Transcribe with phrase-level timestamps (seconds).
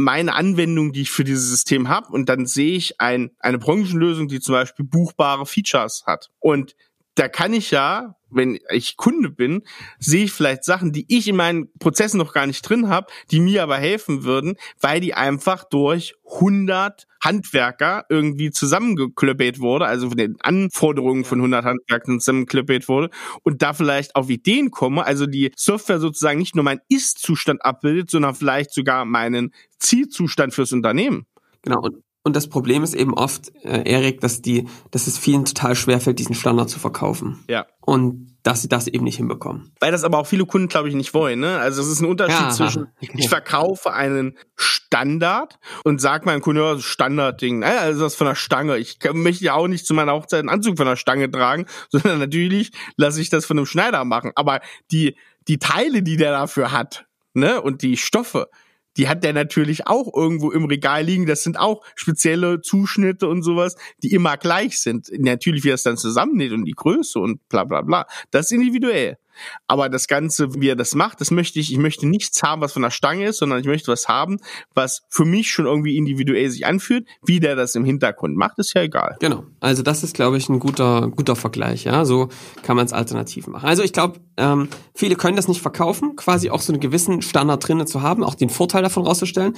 [0.00, 4.28] meine Anwendung, die ich für dieses System habe, und dann sehe ich ein, eine Branchenlösung,
[4.28, 6.30] die zum Beispiel buchbare Features hat.
[6.38, 6.76] Und
[7.18, 9.62] da kann ich ja, wenn ich Kunde bin,
[9.98, 13.40] sehe ich vielleicht Sachen, die ich in meinen Prozessen noch gar nicht drin habe, die
[13.40, 20.16] mir aber helfen würden, weil die einfach durch 100 Handwerker irgendwie zusammengeklöppelt wurde, also von
[20.16, 23.10] den Anforderungen von 100 Handwerkern zusammengeklöppelt wurde
[23.42, 28.10] und da vielleicht auf Ideen komme, also die Software sozusagen nicht nur meinen Ist-Zustand abbildet,
[28.10, 31.26] sondern vielleicht sogar meinen Zielzustand fürs Unternehmen.
[31.62, 35.46] Genau, und und das Problem ist eben oft, äh, Erik, dass die, dass es vielen
[35.46, 37.42] total schwerfällt, diesen Standard zu verkaufen.
[37.48, 37.64] Ja.
[37.80, 39.72] Und dass sie das eben nicht hinbekommen.
[39.80, 41.40] Weil das aber auch viele Kunden, glaube ich, nicht wollen.
[41.40, 41.58] Ne?
[41.58, 46.60] Also es ist ein Unterschied ja, zwischen, ich verkaufe einen Standard und sag meinem Kunden,
[46.60, 47.78] ja, Standardding, ne?
[47.78, 48.76] also das von der Stange.
[48.76, 52.18] Ich möchte ja auch nicht zu meiner Hochzeit einen Anzug von der Stange tragen, sondern
[52.18, 54.32] natürlich lasse ich das von einem Schneider machen.
[54.34, 54.60] Aber
[54.92, 55.16] die,
[55.48, 58.50] die Teile, die der dafür hat, ne, und die Stoffe,
[58.98, 61.24] die hat der natürlich auch irgendwo im Regal liegen.
[61.24, 65.10] Das sind auch spezielle Zuschnitte und sowas, die immer gleich sind.
[65.16, 68.06] Natürlich, wie es dann zusammennäht und die Größe und bla bla bla.
[68.30, 69.16] Das ist individuell.
[69.66, 72.72] Aber das Ganze, wie er das macht, das möchte ich, ich möchte nichts haben, was
[72.72, 74.38] von der Stange ist, sondern ich möchte was haben,
[74.74, 77.06] was für mich schon irgendwie individuell sich anfühlt.
[77.24, 79.16] Wie der das im Hintergrund macht, ist ja egal.
[79.20, 79.44] Genau.
[79.60, 81.84] Also das ist, glaube ich, ein guter, guter Vergleich.
[81.84, 82.28] Ja, so
[82.62, 83.66] kann man es alternativ machen.
[83.66, 87.66] Also ich glaube, ähm, viele können das nicht verkaufen, quasi auch so einen gewissen Standard
[87.66, 89.54] drinnen zu haben, auch den Vorteil davon rauszustellen.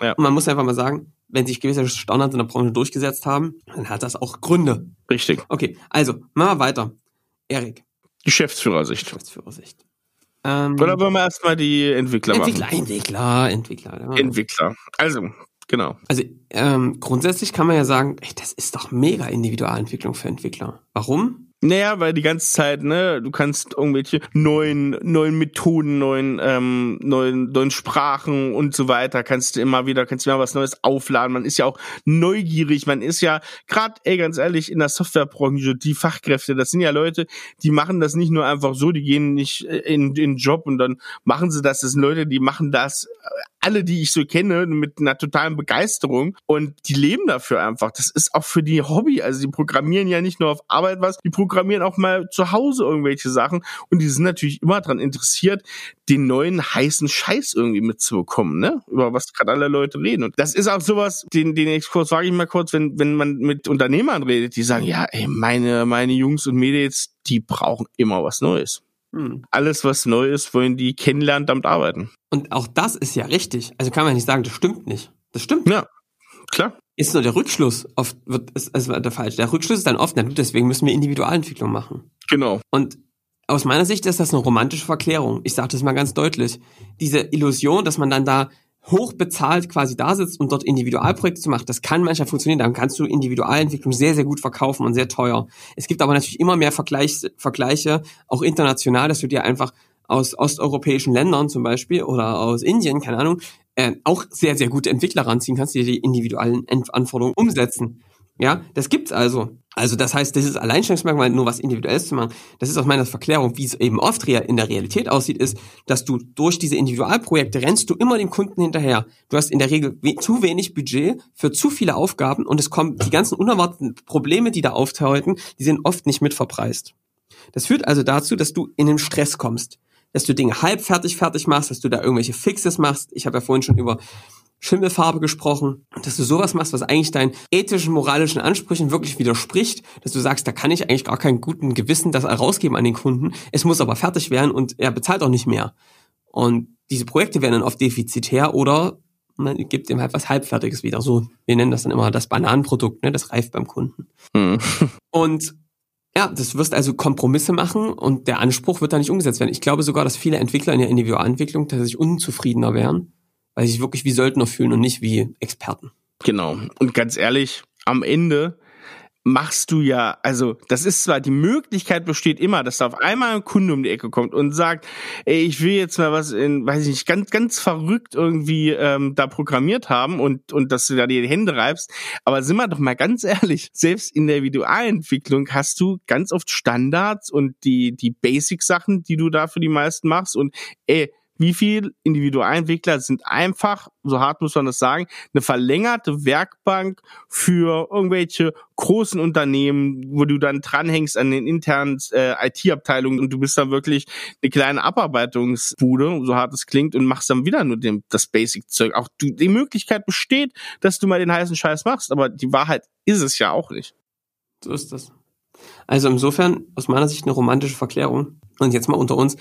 [0.00, 0.12] Ja.
[0.12, 3.56] Und man muss einfach mal sagen, wenn sich gewisse Standards in der Branche durchgesetzt haben,
[3.66, 4.86] dann hat das auch Gründe.
[5.10, 5.44] Richtig.
[5.48, 6.92] Okay, also, machen wir weiter.
[7.48, 7.84] Erik,
[8.24, 9.04] Geschäftsführersicht.
[9.04, 9.84] Geschäftsführersicht.
[10.44, 12.78] Ähm, Oder wollen wir erstmal die Entwickler, Entwickler machen?
[12.78, 14.18] Entwickler, Entwickler, Entwickler.
[14.18, 14.76] Entwickler.
[14.96, 15.30] Also,
[15.66, 15.96] genau.
[16.08, 20.82] Also ähm, grundsätzlich kann man ja sagen, ey, das ist doch mega Individualentwicklung für Entwickler.
[20.92, 21.47] Warum?
[21.60, 27.50] Naja, weil die ganze Zeit, ne, du kannst irgendwelche neuen, neuen Methoden, neuen, ähm, neuen,
[27.50, 31.32] neuen Sprachen und so weiter, kannst du immer wieder, kannst du immer was Neues aufladen.
[31.32, 35.74] Man ist ja auch neugierig, man ist ja, gerade, ey, ganz ehrlich, in der Softwarebranche,
[35.74, 37.26] die Fachkräfte, das sind ja Leute,
[37.64, 41.00] die machen das nicht nur einfach so, die gehen nicht in den Job und dann
[41.24, 41.80] machen sie das.
[41.80, 43.08] Das sind Leute, die machen das
[43.60, 47.90] alle, die ich so kenne, mit einer totalen Begeisterung und die leben dafür einfach.
[47.90, 49.22] Das ist auch für die Hobby.
[49.22, 52.84] Also die programmieren ja nicht nur auf Arbeit was, die programmieren auch mal zu Hause
[52.84, 55.62] irgendwelche Sachen und die sind natürlich immer daran interessiert,
[56.08, 58.80] den neuen heißen Scheiß irgendwie mitzubekommen, ne?
[58.88, 60.24] Über was gerade alle Leute reden.
[60.24, 63.36] Und das ist auch sowas, den, den Exkurs sage ich mal kurz, wenn, wenn man
[63.36, 68.24] mit Unternehmern redet, die sagen, ja, ey, meine, meine Jungs und Mädels, die brauchen immer
[68.24, 68.82] was Neues.
[69.14, 69.44] Hm.
[69.50, 72.10] Alles, was neu ist, wollen die kennenlernen, damit arbeiten.
[72.30, 73.72] Und auch das ist ja richtig.
[73.78, 75.12] Also kann man nicht sagen, das stimmt nicht.
[75.32, 75.68] Das stimmt.
[75.68, 75.86] Ja,
[76.50, 76.78] klar.
[76.96, 79.36] Ist nur der Rückschluss oft wird ist, ist der falsch.
[79.36, 82.10] Der Rückschluss ist dann oft, na, deswegen müssen wir Individualentwicklung machen.
[82.28, 82.60] Genau.
[82.70, 82.98] Und
[83.46, 85.40] aus meiner Sicht ist das eine romantische Verklärung.
[85.44, 86.60] Ich sage das mal ganz deutlich.
[87.00, 88.50] Diese Illusion, dass man dann da
[88.86, 92.58] hochbezahlt quasi da sitzt und dort Individualprojekte zu machen, das kann manchmal funktionieren.
[92.58, 95.46] Dann kannst du Individualentwicklung sehr, sehr gut verkaufen und sehr teuer.
[95.76, 99.72] Es gibt aber natürlich immer mehr Vergleich, Vergleiche, auch international, dass du dir einfach
[100.06, 103.40] aus osteuropäischen Ländern zum Beispiel oder aus Indien, keine Ahnung,
[103.74, 108.02] äh, auch sehr, sehr gute Entwickler ranziehen kannst, die die individuellen Anforderungen umsetzen.
[108.38, 109.58] Ja, das gibt's also.
[109.74, 112.32] Also das heißt, das ist Alleinstellungsmerkmal, nur was Individuelles zu machen.
[112.58, 116.04] Das ist aus meiner Verklärung, wie es eben oft in der Realität aussieht, ist, dass
[116.04, 119.06] du durch diese Individualprojekte rennst du immer dem Kunden hinterher.
[119.28, 122.70] Du hast in der Regel we zu wenig Budget für zu viele Aufgaben und es
[122.70, 126.94] kommen die ganzen unerwarteten Probleme, die da auftauchen, die sind oft nicht mitverpreist.
[127.52, 129.78] Das führt also dazu, dass du in den Stress kommst,
[130.12, 133.10] dass du Dinge halb fertig fertig machst, dass du da irgendwelche Fixes machst.
[133.12, 133.98] Ich habe ja vorhin schon über
[134.60, 140.12] Schimmelfarbe gesprochen, dass du sowas machst, was eigentlich deinen ethischen, moralischen Ansprüchen wirklich widerspricht, dass
[140.12, 143.32] du sagst, da kann ich eigentlich gar keinen guten Gewissen das rausgeben an den Kunden.
[143.52, 145.74] Es muss aber fertig werden und er bezahlt auch nicht mehr.
[146.26, 148.98] Und diese Projekte werden dann oft defizitär oder
[149.36, 151.00] man gibt ihm halt was Halbfertiges wieder.
[151.00, 153.12] So, wir nennen das dann immer das Bananenprodukt, ne?
[153.12, 154.08] Das reift beim Kunden.
[154.34, 154.58] Mhm.
[155.10, 155.54] Und
[156.16, 159.52] ja, das wirst also Kompromisse machen und der Anspruch wird da nicht umgesetzt werden.
[159.52, 163.12] Ich glaube sogar, dass viele Entwickler in der Individualentwicklung tatsächlich unzufriedener wären,
[163.58, 165.90] weil sie sich wirklich wie Söldner fühlen und nicht wie Experten.
[166.22, 166.56] Genau.
[166.78, 168.56] Und ganz ehrlich, am Ende
[169.24, 173.34] machst du ja, also das ist zwar, die Möglichkeit besteht immer, dass da auf einmal
[173.34, 174.86] ein Kunde um die Ecke kommt und sagt,
[175.24, 179.16] ey, ich will jetzt mal was in, weiß ich nicht, ganz, ganz verrückt irgendwie ähm,
[179.16, 181.92] da programmiert haben und, und dass du da die Hände reibst.
[182.24, 186.48] Aber sind wir doch mal ganz ehrlich, selbst in der Videoentwicklung hast du ganz oft
[186.48, 190.54] Standards und die, die Basic-Sachen, die du da für die meisten machst und
[190.86, 197.00] ey, wie viel Individualentwickler sind einfach, so hart muss man das sagen, eine verlängerte Werkbank
[197.28, 203.38] für irgendwelche großen Unternehmen, wo du dann dranhängst an den internen äh, IT-Abteilungen und du
[203.38, 204.06] bist dann wirklich
[204.42, 208.94] eine kleine Abarbeitungsbude, so hart es klingt, und machst dann wieder nur dem, das Basic-Zeug.
[208.94, 212.86] Auch du, die Möglichkeit besteht, dass du mal den heißen Scheiß machst, aber die Wahrheit
[213.04, 213.94] ist es ja auch nicht.
[214.62, 215.12] So ist das.
[215.86, 218.40] Also insofern aus meiner Sicht eine romantische Verklärung.
[218.58, 219.36] Und jetzt mal unter uns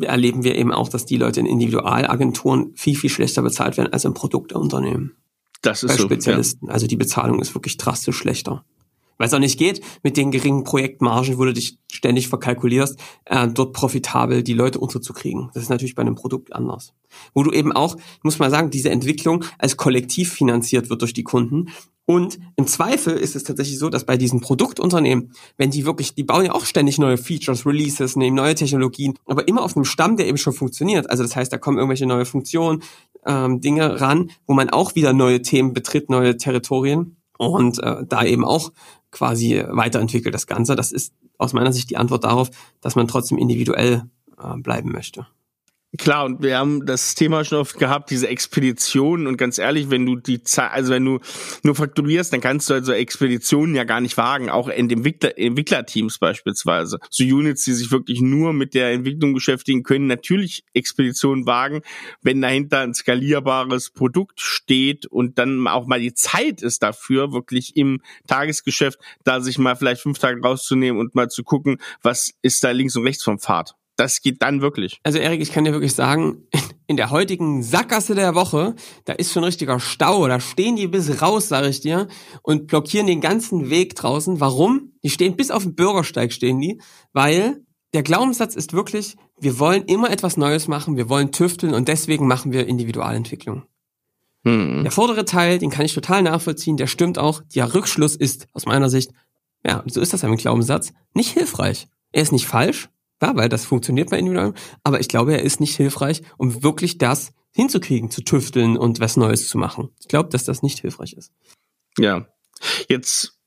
[0.00, 4.04] erleben wir eben auch, dass die Leute in Individualagenturen viel, viel schlechter bezahlt werden als
[4.04, 5.16] im Produktunternehmen.
[5.62, 6.66] Das ist Bei so, Spezialisten.
[6.66, 6.72] Ja.
[6.72, 8.64] Also die Bezahlung ist wirklich drastisch schlechter.
[9.18, 13.48] Weil es auch nicht geht, mit den geringen Projektmargen, wo du dich ständig verkalkulierst, äh,
[13.48, 15.50] dort profitabel die Leute unterzukriegen.
[15.54, 16.94] Das ist natürlich bei einem Produkt anders.
[17.34, 21.24] Wo du eben auch, muss man sagen, diese Entwicklung als Kollektiv finanziert wird durch die
[21.24, 21.68] Kunden
[22.10, 26.24] und im Zweifel ist es tatsächlich so, dass bei diesen Produktunternehmen, wenn die wirklich, die
[26.24, 30.16] bauen ja auch ständig neue Features, Releases, nehmen neue Technologien, aber immer auf einem Stamm,
[30.16, 31.10] der eben schon funktioniert.
[31.10, 32.82] Also das heißt, da kommen irgendwelche neue Funktionen,
[33.26, 38.24] ähm, Dinge ran, wo man auch wieder neue Themen betritt, neue Territorien und äh, da
[38.24, 38.72] eben auch
[39.10, 40.76] quasi weiterentwickelt das Ganze.
[40.76, 42.50] Das ist aus meiner Sicht die Antwort darauf,
[42.82, 45.26] dass man trotzdem individuell äh, bleiben möchte.
[45.96, 49.26] Klar, und wir haben das Thema schon oft gehabt, diese Expeditionen.
[49.26, 51.18] Und ganz ehrlich, wenn du die Zeit, also wenn du
[51.62, 56.18] nur fakturierst, dann kannst du also Expeditionen ja gar nicht wagen, auch in Entwickler, Entwicklerteams
[56.18, 56.98] beispielsweise.
[57.08, 61.80] So Units, die sich wirklich nur mit der Entwicklung beschäftigen, können natürlich Expeditionen wagen,
[62.20, 67.76] wenn dahinter ein skalierbares Produkt steht und dann auch mal die Zeit ist dafür, wirklich
[67.76, 72.62] im Tagesgeschäft da sich mal vielleicht fünf Tage rauszunehmen und mal zu gucken, was ist
[72.62, 75.00] da links und rechts vom Pfad das geht dann wirklich.
[75.02, 76.46] Also Erik, ich kann dir wirklich sagen,
[76.86, 78.74] in der heutigen Sackgasse der Woche,
[79.04, 82.06] da ist schon ein richtiger Stau, da stehen die bis raus, sag ich dir,
[82.42, 84.40] und blockieren den ganzen Weg draußen.
[84.40, 84.92] Warum?
[85.02, 86.80] Die stehen bis auf den Bürgersteig stehen die,
[87.12, 91.88] weil der Glaubenssatz ist wirklich, wir wollen immer etwas Neues machen, wir wollen tüfteln und
[91.88, 93.64] deswegen machen wir Individualentwicklung.
[94.44, 94.82] Hm.
[94.84, 97.42] Der vordere Teil, den kann ich total nachvollziehen, der stimmt auch.
[97.54, 99.10] Der Rückschluss ist aus meiner Sicht,
[99.66, 101.88] ja, so ist das ein Glaubenssatz, nicht hilfreich.
[102.12, 102.88] Er ist nicht falsch,
[103.22, 106.98] ja, weil das funktioniert bei Individualem, aber ich glaube, er ist nicht hilfreich, um wirklich
[106.98, 109.90] das hinzukriegen, zu tüfteln und was Neues zu machen.
[110.00, 111.32] Ich glaube, dass das nicht hilfreich ist.
[111.98, 112.28] Ja.
[112.88, 113.38] Jetzt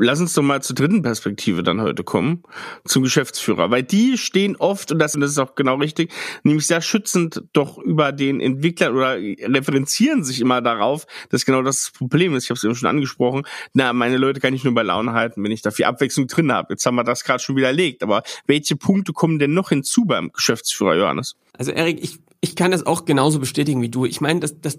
[0.00, 2.42] lass uns doch mal zur dritten Perspektive dann heute kommen,
[2.84, 6.66] zum Geschäftsführer, weil die stehen oft, und das, und das ist auch genau richtig, nämlich
[6.66, 12.34] sehr schützend doch über den Entwickler oder referenzieren sich immer darauf, dass genau das Problem
[12.34, 12.44] ist.
[12.44, 13.42] Ich habe es eben schon angesprochen.
[13.74, 16.52] Na, meine Leute kann ich nur bei Laune halten, wenn ich da viel Abwechslung drin
[16.52, 16.72] habe.
[16.72, 20.32] Jetzt haben wir das gerade schon widerlegt, aber welche Punkte kommen denn noch hinzu beim
[20.32, 21.36] Geschäftsführer, Johannes?
[21.58, 24.06] Also Erik, ich, ich kann das auch genauso bestätigen wie du.
[24.06, 24.78] Ich meine, das, das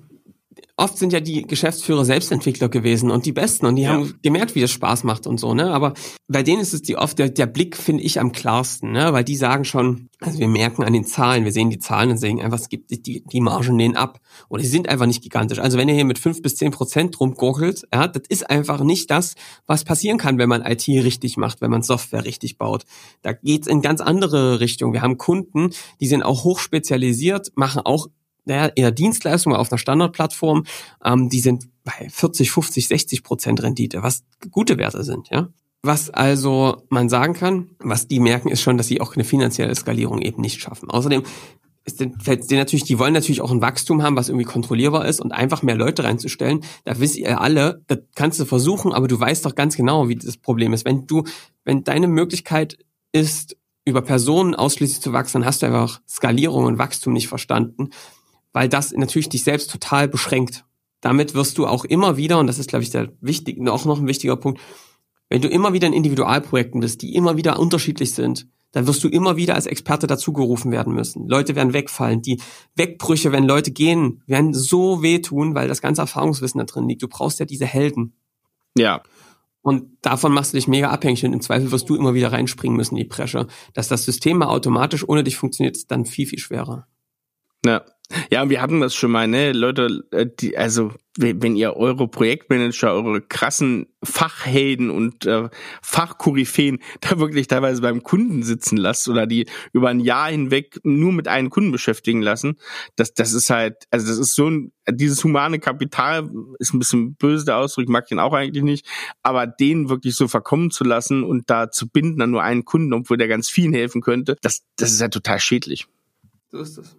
[0.82, 3.92] oft sind ja die Geschäftsführer Selbstentwickler gewesen und die Besten und die ja.
[3.92, 5.72] haben gemerkt, wie das Spaß macht und so, ne?
[5.72, 5.94] Aber
[6.28, 9.14] bei denen ist es die oft der, der Blick, finde ich, am klarsten, ne?
[9.14, 12.18] Weil die sagen schon, also wir merken an den Zahlen, wir sehen die Zahlen und
[12.18, 14.20] sehen einfach, es gibt die, die Margen nehmen ab.
[14.50, 15.60] Oder sie sind einfach nicht gigantisch.
[15.60, 19.12] Also wenn ihr hier mit fünf bis zehn Prozent rumgurgelt, ja, das ist einfach nicht
[19.12, 19.36] das,
[19.68, 22.84] was passieren kann, wenn man IT richtig macht, wenn man Software richtig baut.
[23.22, 24.94] Da geht's in ganz andere Richtungen.
[24.94, 25.70] Wir haben Kunden,
[26.00, 28.08] die sind auch hochspezialisiert, machen auch
[28.46, 30.66] naja, eher Dienstleistungen auf einer Standardplattform,
[31.04, 35.50] ähm, die sind bei 40, 50, 60 Prozent Rendite, was gute Werte sind, ja.
[35.84, 39.74] Was also man sagen kann, was die merken, ist schon, dass sie auch eine finanzielle
[39.74, 40.92] Skalierung eben nicht schaffen.
[40.92, 41.24] Außerdem
[41.84, 45.32] ist fällt natürlich, die wollen natürlich auch ein Wachstum haben, was irgendwie kontrollierbar ist und
[45.32, 46.64] einfach mehr Leute reinzustellen.
[46.84, 50.16] Da wisst ihr alle, das kannst du versuchen, aber du weißt doch ganz genau, wie
[50.16, 50.86] das Problem ist.
[50.86, 51.24] Wenn du,
[51.66, 52.78] wenn deine Möglichkeit
[53.12, 57.90] ist, über Personen ausschließlich zu wachsen, dann hast du einfach Skalierung und Wachstum nicht verstanden
[58.54, 60.66] weil das natürlich dich selbst total beschränkt.
[61.02, 64.00] Damit wirst du auch immer wieder, und das ist, glaube ich, der wichtig, auch noch
[64.00, 64.62] ein wichtiger Punkt,
[65.30, 69.10] wenn du immer wieder in Individualprojekten bist, die immer wieder unterschiedlich sind, dann wirst du
[69.10, 71.28] immer wieder als Experte dazugerufen werden müssen.
[71.28, 72.22] Leute werden wegfallen.
[72.22, 72.42] Die
[72.76, 77.02] Wegbrüche, wenn Leute gehen, werden so wehtun, weil das ganze Erfahrungswissen da drin liegt.
[77.02, 78.14] Du brauchst ja diese Helden.
[78.78, 79.04] Ja.
[79.62, 82.76] Und davon machst du dich mega abhängig und im Zweifel wirst du immer wieder reinspringen
[82.76, 83.48] müssen in die Presche.
[83.74, 86.88] Dass das System mal automatisch ohne dich funktioniert, ist dann viel, viel schwerer.
[87.66, 87.84] Ja.
[88.32, 92.94] Ja, wir hatten das schon mal, ne, Leute, äh, die, also wenn ihr eure Projektmanager,
[92.94, 95.50] eure krassen Fachhelden und äh,
[95.82, 101.12] Fachkoryphäen da wirklich teilweise beim Kunden sitzen lasst oder die über ein Jahr hinweg nur
[101.12, 102.58] mit einem Kunden beschäftigen lassen,
[102.96, 107.16] das, das ist halt, also das ist so ein, dieses humane Kapital ist ein bisschen
[107.16, 108.88] böse der Ausdruck, mag den auch eigentlich nicht,
[109.22, 112.94] aber den wirklich so verkommen zu lassen und da zu binden an nur einen Kunden,
[112.94, 115.88] obwohl der ganz vielen helfen könnte, das, das ist ja halt total schädlich.
[116.52, 116.96] So ist das.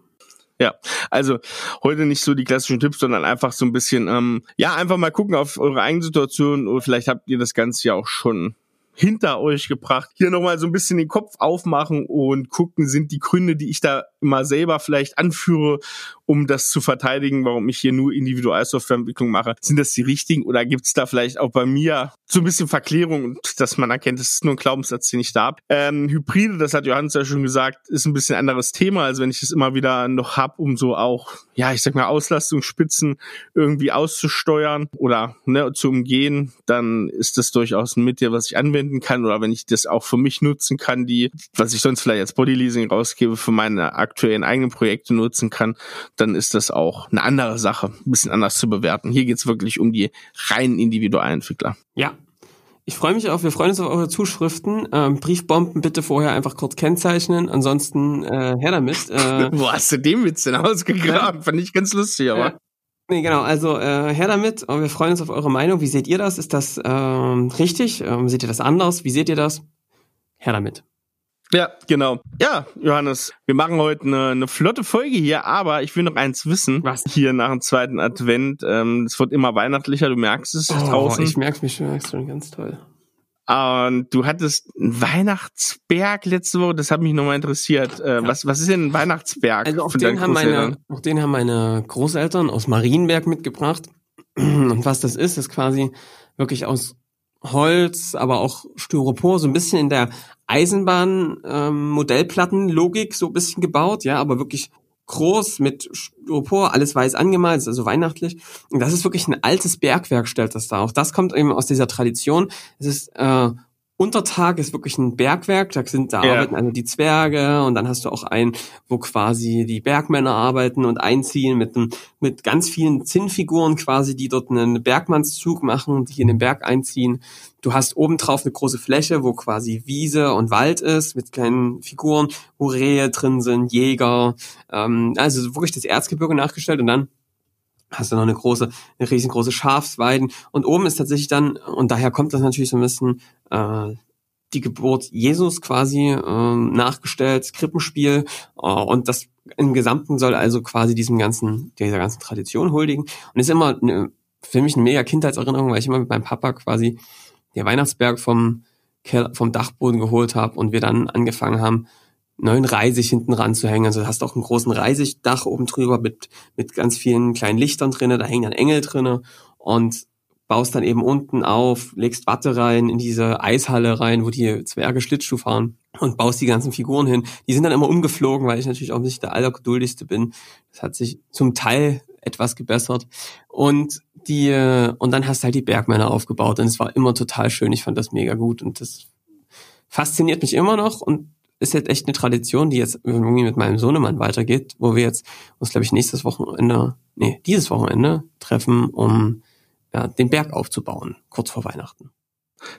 [0.63, 0.77] Ja,
[1.11, 1.41] also
[1.83, 5.11] heute nicht so die klassischen Tipps, sondern einfach so ein bisschen, ähm, ja, einfach mal
[5.11, 8.55] gucken auf eure eigene Situation oder vielleicht habt ihr das Ganze ja auch schon
[8.95, 10.11] hinter euch gebracht.
[10.15, 13.81] Hier nochmal so ein bisschen den Kopf aufmachen und gucken, sind die Gründe, die ich
[13.81, 15.81] da immer selber vielleicht anführe,
[16.27, 20.65] um das zu verteidigen, warum ich hier nur Individualsoftwareentwicklung mache, sind das die richtigen oder
[20.65, 24.33] gibt es da vielleicht auch bei mir so ein bisschen Verklärung dass man erkennt, das
[24.33, 25.63] ist nur ein Glaubenssatz, den ich da habe.
[25.69, 29.31] Ähm, Hybride, das hat Johannes ja schon gesagt, ist ein bisschen anderes Thema, als wenn
[29.31, 33.17] ich es immer wieder noch hab, um so auch, ja, ich sag mal, Auslastungsspitzen
[33.55, 39.01] irgendwie auszusteuern oder ne, zu umgehen, dann ist das durchaus ein Mittel, was ich anwenden
[39.01, 39.25] kann.
[39.25, 42.33] Oder wenn ich das auch für mich nutzen kann, die, was ich sonst vielleicht als
[42.33, 45.77] Bodyleasing rausgebe, für meine aktuellen eigenen Projekte nutzen kann,
[46.17, 49.11] dann ist das auch eine andere Sache, ein bisschen anders zu bewerten.
[49.11, 50.11] Hier geht's wirklich um die
[50.49, 51.77] reinen Individualentwickler.
[51.95, 52.15] Ja,
[52.85, 54.89] ich freue mich auf, wir freuen uns auf eure Zuschriften.
[54.93, 59.09] Ähm, Briefbomben bitte vorher einfach kurz kennzeichnen, ansonsten äh, her damit.
[59.13, 61.41] Äh, Wo hast du den Witz denn ausgegraben?
[61.41, 61.43] Ja.
[61.43, 62.47] Fand ich ganz lustig, aber.
[62.47, 62.53] Äh,
[63.11, 64.63] nee, genau, also äh, her damit.
[64.65, 65.81] Und wir freuen uns auf eure Meinung.
[65.81, 66.39] Wie seht ihr das?
[66.39, 68.01] Ist das ähm, richtig?
[68.01, 69.05] Ähm, seht ihr das anders?
[69.05, 69.63] Wie seht ihr das?
[70.39, 70.83] Her damit.
[71.55, 72.21] Ja, genau.
[72.41, 76.47] Ja, Johannes, wir machen heute eine, eine flotte Folge hier, aber ich will noch eins
[76.47, 76.83] wissen.
[76.83, 77.05] Was?
[77.07, 78.63] Hier nach dem zweiten Advent.
[78.67, 81.25] Ähm, es wird immer weihnachtlicher, du merkst es oh, draußen.
[81.25, 82.79] Ich merke mich schon, schon ganz toll.
[83.47, 88.01] Und du hattest einen Weihnachtsberg letzte Woche, das hat mich nochmal interessiert.
[88.01, 89.67] Äh, was, was ist denn ein Weihnachtsberg?
[89.67, 93.89] Also auch den, haben meine, auch den haben meine Großeltern aus Marienberg mitgebracht.
[94.37, 95.91] Und was das ist, ist quasi
[96.37, 96.97] wirklich aus
[97.43, 100.11] Holz, aber auch Styropor, so ein bisschen in der
[100.47, 104.71] Eisenbahn-Modellplatten-Logik ähm, so ein bisschen gebaut, ja, aber wirklich
[105.07, 108.41] groß mit Styropor, alles weiß angemalt, also weihnachtlich.
[108.71, 110.81] Und das ist wirklich ein altes Bergwerk, stellt das da.
[110.81, 112.51] Auch das kommt eben aus dieser Tradition.
[112.79, 113.51] Es ist äh,
[113.99, 116.33] Untertag ist wirklich ein Bergwerk, da sind da ja.
[116.33, 118.53] arbeiten also die Zwerge und dann hast du auch einen,
[118.89, 124.29] wo quasi die Bergmänner arbeiten und einziehen mit einem, mit ganz vielen Zinnfiguren quasi, die
[124.29, 127.23] dort einen Bergmannszug machen, die in den Berg einziehen.
[127.61, 132.29] Du hast obendrauf eine große Fläche, wo quasi Wiese und Wald ist, mit kleinen Figuren,
[132.59, 134.35] wo Rehe drin sind, Jäger,
[134.73, 137.09] ähm, also wirklich das Erzgebirge nachgestellt und dann
[137.93, 140.33] hast du noch eine große, eine riesengroße Schafsweiden.
[140.51, 143.95] Und oben ist tatsächlich dann, und daher kommt das natürlich so ein bisschen, äh,
[144.55, 148.25] die Geburt Jesus quasi äh, nachgestellt, Krippenspiel.
[148.63, 149.27] Äh, und das
[149.57, 153.05] im Gesamten soll also quasi diesem ganzen, dieser ganzen Tradition huldigen.
[153.35, 154.11] Und ist immer eine,
[154.43, 156.99] für mich eine mega Kindheitserinnerung, weil ich immer mit meinem Papa quasi
[157.55, 158.65] der Weihnachtsberg vom,
[159.05, 161.87] Keller, vom Dachboden geholt habe und wir dann angefangen haben,
[162.43, 163.87] neuen Reisig hinten ranzuhängen.
[163.87, 167.93] Also du hast auch einen großen Reisigdach oben drüber mit, mit ganz vielen kleinen Lichtern
[167.93, 169.23] drinne, da hängen dann Engel drinne
[169.59, 170.07] und
[170.49, 175.01] baust dann eben unten auf, legst Watte rein in diese Eishalle rein, wo die Zwerge
[175.01, 177.25] Schlittschuh fahren und baust die ganzen Figuren hin.
[177.47, 180.35] Die sind dann immer umgeflogen, weil ich natürlich auch nicht der allergeduldigste bin.
[180.73, 183.07] Das hat sich zum Teil etwas gebessert.
[183.49, 184.51] Und die,
[184.99, 187.73] und dann hast du halt die Bergmänner aufgebaut und es war immer total schön.
[187.73, 189.07] Ich fand das mega gut und das
[189.89, 191.32] fasziniert mich immer noch und
[191.63, 195.25] ist jetzt echt eine Tradition, die jetzt irgendwie mit meinem Sohnemann weitergeht, wo wir jetzt
[195.59, 199.43] uns, glaube ich, nächstes Wochenende, nee, dieses Wochenende treffen, um
[199.95, 202.11] ja, den Berg aufzubauen, kurz vor Weihnachten.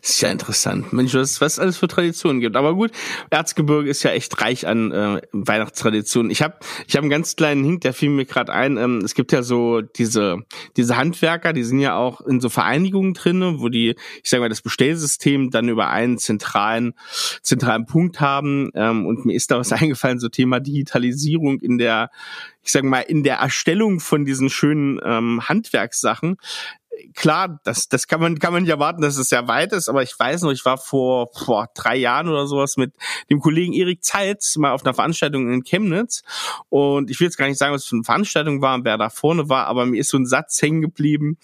[0.01, 0.93] Das ist ja interessant.
[0.93, 2.55] Mensch, was, es alles für Traditionen gibt.
[2.55, 2.91] Aber gut,
[3.29, 6.31] Erzgebirge ist ja echt reich an äh, Weihnachtstraditionen.
[6.31, 6.55] Ich habe
[6.87, 8.77] ich hab einen ganz kleinen Hink, der fiel mir gerade ein.
[8.77, 10.37] Ähm, es gibt ja so diese,
[10.77, 14.49] diese Handwerker, die sind ja auch in so Vereinigungen drin, wo die, ich sage mal,
[14.49, 16.93] das Bestellsystem dann über einen zentralen,
[17.41, 18.71] zentralen Punkt haben.
[18.75, 22.09] Ähm, und mir ist da was eingefallen, so Thema Digitalisierung in der,
[22.63, 26.37] ich sage mal, in der Erstellung von diesen schönen ähm, Handwerkssachen
[27.15, 30.03] klar, das, das kann man, kann man nicht erwarten, dass es sehr weit ist, aber
[30.03, 32.93] ich weiß noch, ich war vor, vor drei Jahren oder sowas mit
[33.29, 36.23] dem Kollegen Erik Zeitz mal auf einer Veranstaltung in Chemnitz.
[36.69, 39.09] Und ich will jetzt gar nicht sagen, was für eine Veranstaltung war und wer da
[39.09, 41.37] vorne war, aber mir ist so ein Satz hängen geblieben,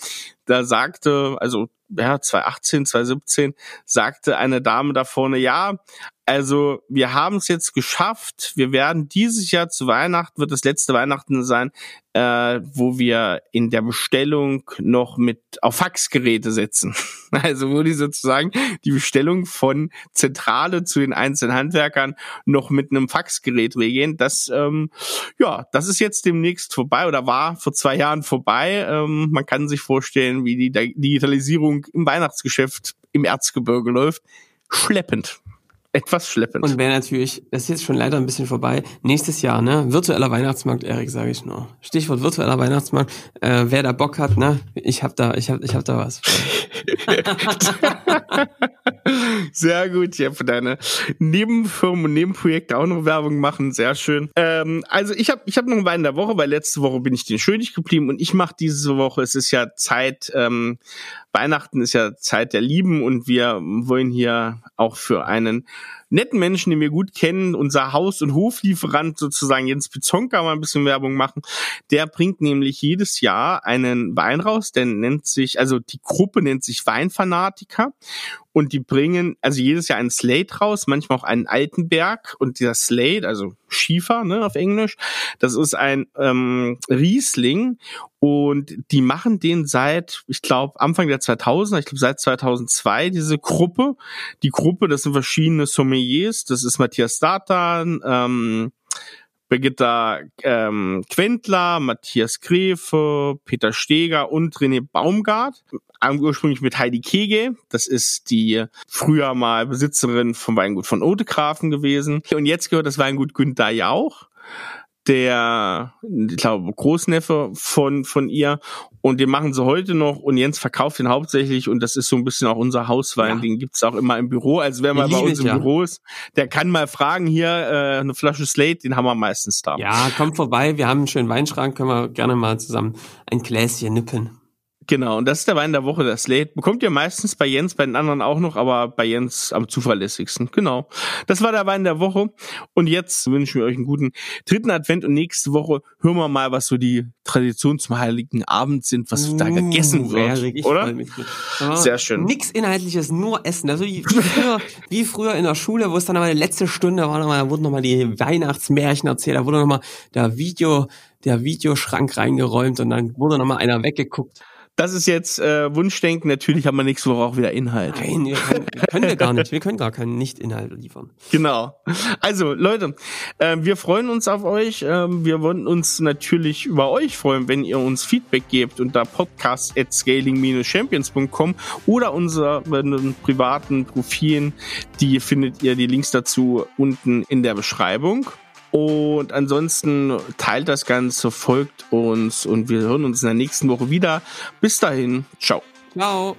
[0.46, 3.54] da sagte, also ja, 2018, 2017,
[3.86, 5.74] sagte eine Dame da vorne, ja,
[6.30, 8.52] also wir haben es jetzt geschafft.
[8.56, 11.72] Wir werden dieses Jahr zu Weihnachten, wird das letzte Weihnachten sein,
[12.14, 16.96] äh, wo wir in der Bestellung noch mit auf Faxgeräte setzen.
[17.32, 18.52] Also wo die sozusagen
[18.86, 22.16] die Bestellung von Zentrale zu den einzelnen Handwerkern
[22.46, 24.18] noch mit einem Faxgerät regeln.
[24.18, 24.90] Das, ähm,
[25.38, 28.84] ja, das ist jetzt demnächst vorbei oder war vor zwei Jahren vorbei.
[28.88, 34.24] Ähm, man kann sich vorstellen, wie die Digitalisierung im Weihnachtsgeschäft im Erzgebirge läuft.
[34.68, 35.40] Schleppend
[35.92, 36.64] etwas schleppend.
[36.64, 40.30] Und wäre natürlich, das ist jetzt schon leider ein bisschen vorbei, nächstes Jahr, ne, virtueller
[40.30, 41.68] Weihnachtsmarkt, Erik, sage ich nur.
[41.82, 45.76] Stichwort virtueller Weihnachtsmarkt, äh, wer da Bock hat, ne, ich hab da, ich hab, ich
[45.76, 46.22] hab da was.
[49.54, 50.78] sehr gut, ja, für deine
[51.20, 54.30] Nebenfirmen und Nebenprojekte auch noch Werbung machen, sehr schön.
[54.36, 57.00] Ähm, also ich habe ich hab noch einen Wein in der Woche, weil letzte Woche
[57.00, 60.80] bin ich den schuldig geblieben und ich mache diese Woche, es ist ja Zeit, ähm,
[61.32, 65.68] Weihnachten ist ja Zeit der Lieben und wir wollen hier auch für einen
[66.10, 70.62] netten Menschen, den wir gut kennen, unser Haus- und Hoflieferant sozusagen Jens Pizonka mal ein
[70.62, 71.42] bisschen Werbung machen.
[71.92, 76.64] Der bringt nämlich jedes Jahr einen Wein raus, der nennt sich, also die Gruppe nennt
[76.64, 77.94] sich Weinfanatiker
[78.52, 82.74] und die bringen also jedes Jahr einen Slate raus, manchmal auch einen Altenberg und dieser
[82.74, 84.96] Slate, also Schiefer ne, auf Englisch,
[85.38, 87.78] das ist ein ähm, Riesling
[88.20, 93.38] und die machen den seit, ich glaube, Anfang der 2000er, ich glaube seit 2002, diese
[93.38, 93.96] Gruppe.
[94.44, 95.99] Die Gruppe, das sind verschiedene Sommeliers,
[96.50, 98.72] das ist Matthias Datan, ähm,
[99.50, 105.64] Birgitta ähm, Quentler, Matthias Gräfe, Peter Steger und René Baumgart.
[106.02, 107.56] Ursprünglich mit Heidi Kege.
[107.68, 112.22] Das ist die früher mal Besitzerin vom Weingut von Otegrafen gewesen.
[112.34, 114.30] Und jetzt gehört das Weingut Günther Jauch
[115.10, 118.60] der, ich glaube, Großneffe von, von ihr.
[119.02, 120.18] Und den machen sie heute noch.
[120.18, 121.68] Und Jens verkauft den hauptsächlich.
[121.68, 123.38] Und das ist so ein bisschen auch unser Hauswein.
[123.38, 123.42] Ja.
[123.42, 124.60] Den gibt's auch immer im Büro.
[124.60, 125.58] Also wer mal bei uns im ja.
[125.58, 126.02] Büro ist,
[126.36, 129.78] der kann mal fragen hier, äh, eine Flasche Slate, den haben wir meistens da.
[129.78, 130.78] Ja, kommt vorbei.
[130.78, 131.76] Wir haben einen schönen Weinschrank.
[131.76, 132.96] Können wir gerne mal zusammen
[133.26, 134.39] ein Gläschen nippen.
[134.90, 136.52] Genau, und das ist der Wein der Woche, der Slate.
[136.56, 140.50] Bekommt ihr meistens bei Jens, bei den anderen auch noch, aber bei Jens am zuverlässigsten.
[140.52, 140.90] Genau.
[141.28, 142.30] Das war der Wein der Woche.
[142.74, 144.14] Und jetzt wünschen wir euch einen guten
[144.46, 148.84] dritten Advent und nächste Woche hören wir mal, was so die Traditionen zum Heiligen Abend
[148.84, 150.66] sind, was uh, da gegessen wird.
[150.66, 150.92] Oder?
[151.76, 152.24] Sehr schön.
[152.24, 153.70] Nix Inhaltliches, nur Essen.
[153.70, 157.04] Also wie, früher, wie früher in der Schule, wo es dann aber die letzte Stunde
[157.04, 159.82] war, nochmal, da wurden nochmal die Weihnachtsmärchen erzählt, da wurde nochmal
[160.16, 160.88] der Video,
[161.26, 164.42] der Videoschrank reingeräumt und dann wurde nochmal einer weggeguckt
[164.80, 166.30] das ist jetzt äh, Wunschdenken.
[166.30, 167.96] Natürlich haben wir nächste Woche auch wieder Inhalt.
[167.98, 169.52] Nein, wir können, können wir gar nicht.
[169.52, 171.10] Wir können gar keinen Nicht-Inhalt liefern.
[171.32, 171.76] Genau.
[172.22, 172.96] Also Leute,
[173.40, 174.84] äh, wir freuen uns auf euch.
[174.84, 179.78] Äh, wir wollen uns natürlich über euch freuen, wenn ihr uns Feedback gebt unter podcast
[179.78, 184.54] at scaling-champions.com oder unseren privaten Profilen.
[185.02, 188.28] Die findet ihr die Links dazu unten in der Beschreibung.
[188.72, 193.90] Und ansonsten teilt das Ganze, folgt uns und wir hören uns in der nächsten Woche
[193.90, 194.22] wieder.
[194.62, 195.64] Bis dahin, ciao.
[195.94, 196.36] Ciao.